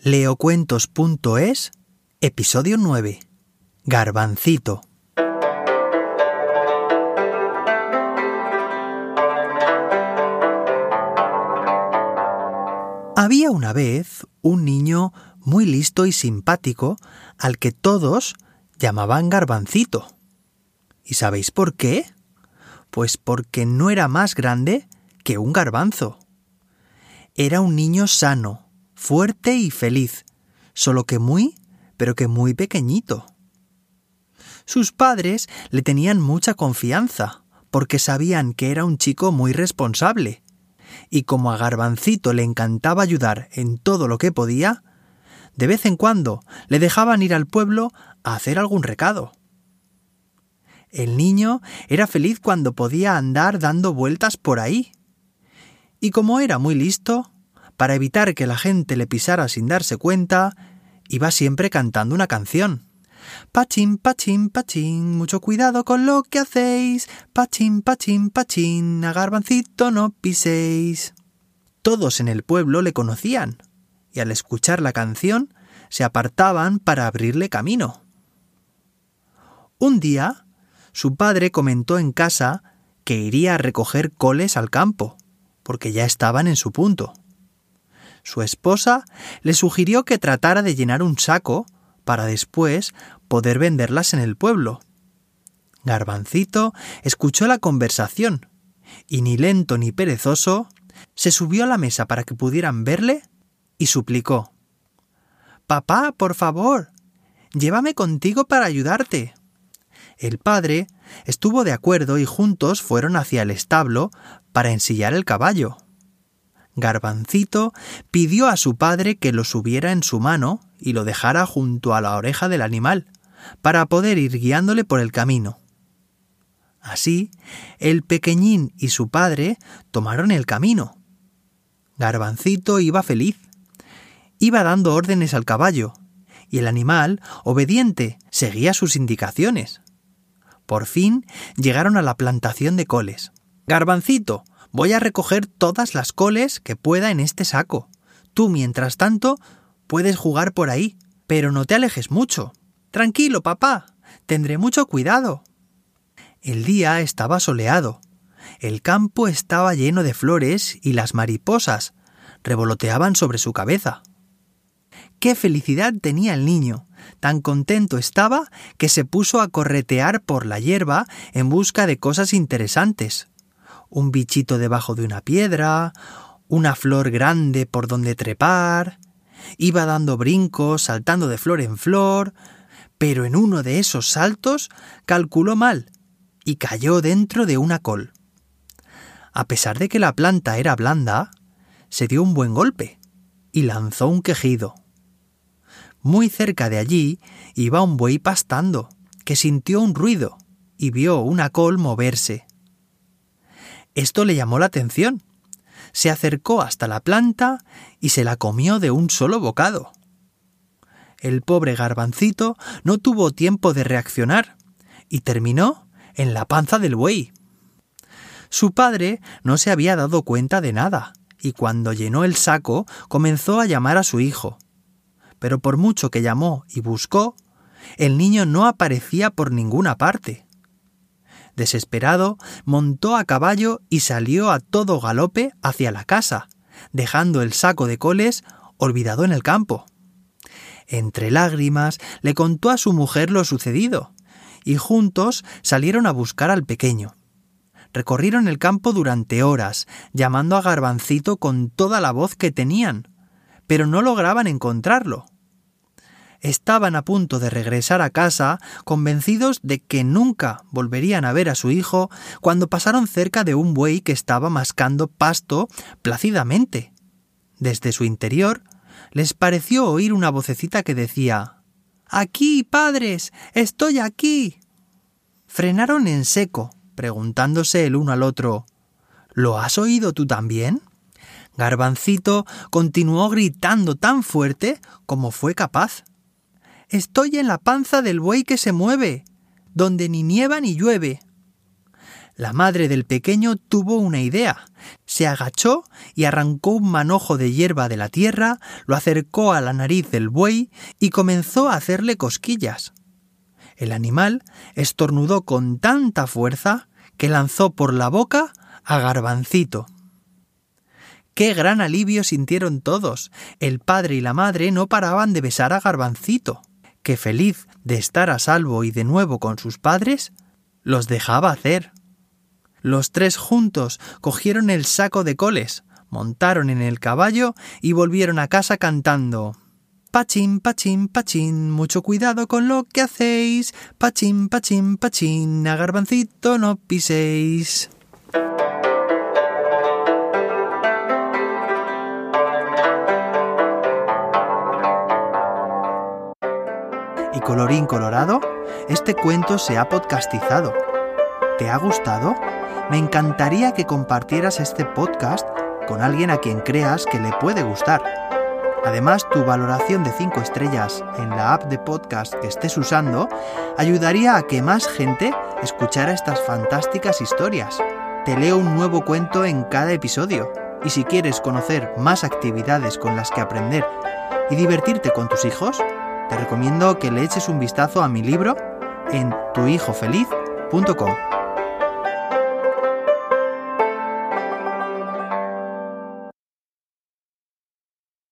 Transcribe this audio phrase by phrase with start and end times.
[0.00, 1.72] leocuentos.es,
[2.20, 3.18] episodio 9.
[3.84, 4.80] Garbancito.
[13.16, 16.96] Había una vez un niño muy listo y simpático
[17.36, 18.36] al que todos
[18.78, 20.06] llamaban Garbancito.
[21.02, 22.06] ¿Y sabéis por qué?
[22.90, 24.88] Pues porque no era más grande
[25.24, 26.20] que un garbanzo.
[27.34, 28.67] Era un niño sano,
[28.98, 30.26] fuerte y feliz,
[30.74, 31.54] solo que muy,
[31.96, 33.26] pero que muy pequeñito.
[34.64, 40.42] Sus padres le tenían mucha confianza, porque sabían que era un chico muy responsable,
[41.10, 44.82] y como a Garbancito le encantaba ayudar en todo lo que podía,
[45.54, 47.92] de vez en cuando le dejaban ir al pueblo
[48.24, 49.30] a hacer algún recado.
[50.90, 54.90] El niño era feliz cuando podía andar dando vueltas por ahí.
[56.00, 57.30] Y como era muy listo,
[57.78, 60.56] para evitar que la gente le pisara sin darse cuenta,
[61.08, 62.88] iba siempre cantando una canción.
[63.52, 67.08] Pachín, pachín, pachín, mucho cuidado con lo que hacéis.
[67.32, 71.14] Pachín, pachín, pachín, a garbancito no piséis.
[71.80, 73.58] Todos en el pueblo le conocían,
[74.12, 75.54] y al escuchar la canción
[75.88, 78.02] se apartaban para abrirle camino.
[79.78, 80.46] Un día,
[80.90, 82.64] su padre comentó en casa
[83.04, 85.16] que iría a recoger coles al campo,
[85.62, 87.12] porque ya estaban en su punto.
[88.28, 89.06] Su esposa
[89.40, 91.64] le sugirió que tratara de llenar un saco
[92.04, 92.92] para después
[93.26, 94.80] poder venderlas en el pueblo.
[95.82, 98.50] Garbancito escuchó la conversación
[99.06, 100.68] y ni lento ni perezoso
[101.14, 103.22] se subió a la mesa para que pudieran verle
[103.78, 104.52] y suplicó
[105.66, 106.90] Papá, por favor,
[107.54, 109.32] llévame contigo para ayudarte.
[110.18, 110.86] El padre
[111.24, 114.10] estuvo de acuerdo y juntos fueron hacia el establo
[114.52, 115.78] para ensillar el caballo.
[116.80, 117.72] Garbancito
[118.10, 122.00] pidió a su padre que lo subiera en su mano y lo dejara junto a
[122.00, 123.06] la oreja del animal,
[123.62, 125.58] para poder ir guiándole por el camino.
[126.80, 127.30] Así,
[127.78, 129.58] el pequeñín y su padre
[129.90, 130.96] tomaron el camino.
[131.98, 133.36] Garbancito iba feliz.
[134.38, 135.94] Iba dando órdenes al caballo,
[136.48, 139.80] y el animal, obediente, seguía sus indicaciones.
[140.64, 143.32] Por fin llegaron a la plantación de coles.
[143.66, 147.88] Garbancito, Voy a recoger todas las coles que pueda en este saco.
[148.34, 149.38] Tú, mientras tanto,
[149.86, 152.52] puedes jugar por ahí, pero no te alejes mucho.
[152.90, 153.86] Tranquilo, papá.
[154.26, 155.42] Tendré mucho cuidado.
[156.42, 158.00] El día estaba soleado.
[158.60, 161.94] El campo estaba lleno de flores y las mariposas
[162.44, 164.02] revoloteaban sobre su cabeza.
[165.18, 166.86] Qué felicidad tenía el niño.
[167.20, 172.32] Tan contento estaba que se puso a corretear por la hierba en busca de cosas
[172.32, 173.28] interesantes
[173.90, 175.92] un bichito debajo de una piedra,
[176.48, 178.98] una flor grande por donde trepar,
[179.56, 182.34] iba dando brincos, saltando de flor en flor,
[182.98, 184.70] pero en uno de esos saltos
[185.06, 185.90] calculó mal
[186.44, 188.12] y cayó dentro de una col.
[189.32, 191.30] A pesar de que la planta era blanda,
[191.90, 192.98] se dio un buen golpe
[193.52, 194.74] y lanzó un quejido.
[196.02, 197.20] Muy cerca de allí
[197.54, 198.88] iba un buey pastando,
[199.24, 200.38] que sintió un ruido
[200.76, 202.47] y vio una col moverse.
[203.98, 205.24] Esto le llamó la atención.
[205.90, 207.64] Se acercó hasta la planta
[207.98, 209.90] y se la comió de un solo bocado.
[211.18, 214.56] El pobre garbancito no tuvo tiempo de reaccionar
[215.08, 217.32] y terminó en la panza del buey.
[218.50, 223.58] Su padre no se había dado cuenta de nada, y cuando llenó el saco comenzó
[223.58, 224.58] a llamar a su hijo.
[225.40, 227.34] Pero por mucho que llamó y buscó,
[227.96, 230.46] el niño no aparecía por ninguna parte.
[231.58, 236.48] Desesperado, montó a caballo y salió a todo galope hacia la casa,
[236.92, 238.44] dejando el saco de coles
[238.78, 239.84] olvidado en el campo.
[240.86, 244.14] Entre lágrimas le contó a su mujer lo sucedido,
[244.64, 247.16] y juntos salieron a buscar al pequeño.
[247.92, 253.08] Recorrieron el campo durante horas, llamando a Garbancito con toda la voz que tenían,
[253.66, 255.26] pero no lograban encontrarlo
[256.40, 261.54] estaban a punto de regresar a casa, convencidos de que nunca volverían a ver a
[261.54, 265.68] su hijo, cuando pasaron cerca de un buey que estaba mascando pasto
[266.02, 266.92] plácidamente.
[267.58, 268.62] Desde su interior
[269.12, 271.62] les pareció oír una vocecita que decía
[272.10, 273.32] Aquí, padres.
[273.54, 274.60] estoy aquí.
[275.46, 278.66] Frenaron en seco, preguntándose el uno al otro
[279.38, 280.82] ¿Lo has oído tú también?
[281.56, 286.04] Garbancito continuó gritando tan fuerte como fue capaz.
[286.90, 289.24] Estoy en la panza del buey que se mueve,
[289.74, 291.20] donde ni nieva ni llueve.
[292.34, 294.64] La madre del pequeño tuvo una idea.
[295.04, 299.74] Se agachó y arrancó un manojo de hierba de la tierra, lo acercó a la
[299.74, 302.94] nariz del buey y comenzó a hacerle cosquillas.
[303.76, 304.42] El animal
[304.74, 306.88] estornudó con tanta fuerza
[307.18, 308.52] que lanzó por la boca
[308.82, 309.86] a Garbancito.
[311.34, 313.30] Qué gran alivio sintieron todos.
[313.60, 316.62] El padre y la madre no paraban de besar a Garbancito,
[317.02, 320.32] que feliz de estar a salvo y de nuevo con sus padres,
[320.82, 321.92] los dejaba hacer.
[322.80, 328.48] Los tres juntos cogieron el saco de coles, montaron en el caballo y volvieron a
[328.48, 329.56] casa cantando
[330.10, 333.74] Pachín, pachín, pachín, mucho cuidado con lo que hacéis.
[333.98, 337.90] Pachín, pachín, pachín, a garbancito no piséis.
[347.38, 348.40] Y colorín colorado,
[348.88, 350.74] este cuento se ha podcastizado.
[351.56, 352.34] ¿Te ha gustado?
[352.90, 355.46] Me encantaría que compartieras este podcast
[355.86, 358.02] con alguien a quien creas que le puede gustar.
[358.84, 363.28] Además, tu valoración de 5 estrellas en la app de podcast que estés usando
[363.76, 365.32] ayudaría a que más gente
[365.62, 367.78] escuchara estas fantásticas historias.
[368.24, 370.52] Te leo un nuevo cuento en cada episodio.
[370.84, 373.86] Y si quieres conocer más actividades con las que aprender
[374.50, 375.80] y divertirte con tus hijos,
[376.28, 378.56] te recomiendo que le eches un vistazo a mi libro
[379.10, 381.37] en tuhijofeliz.com.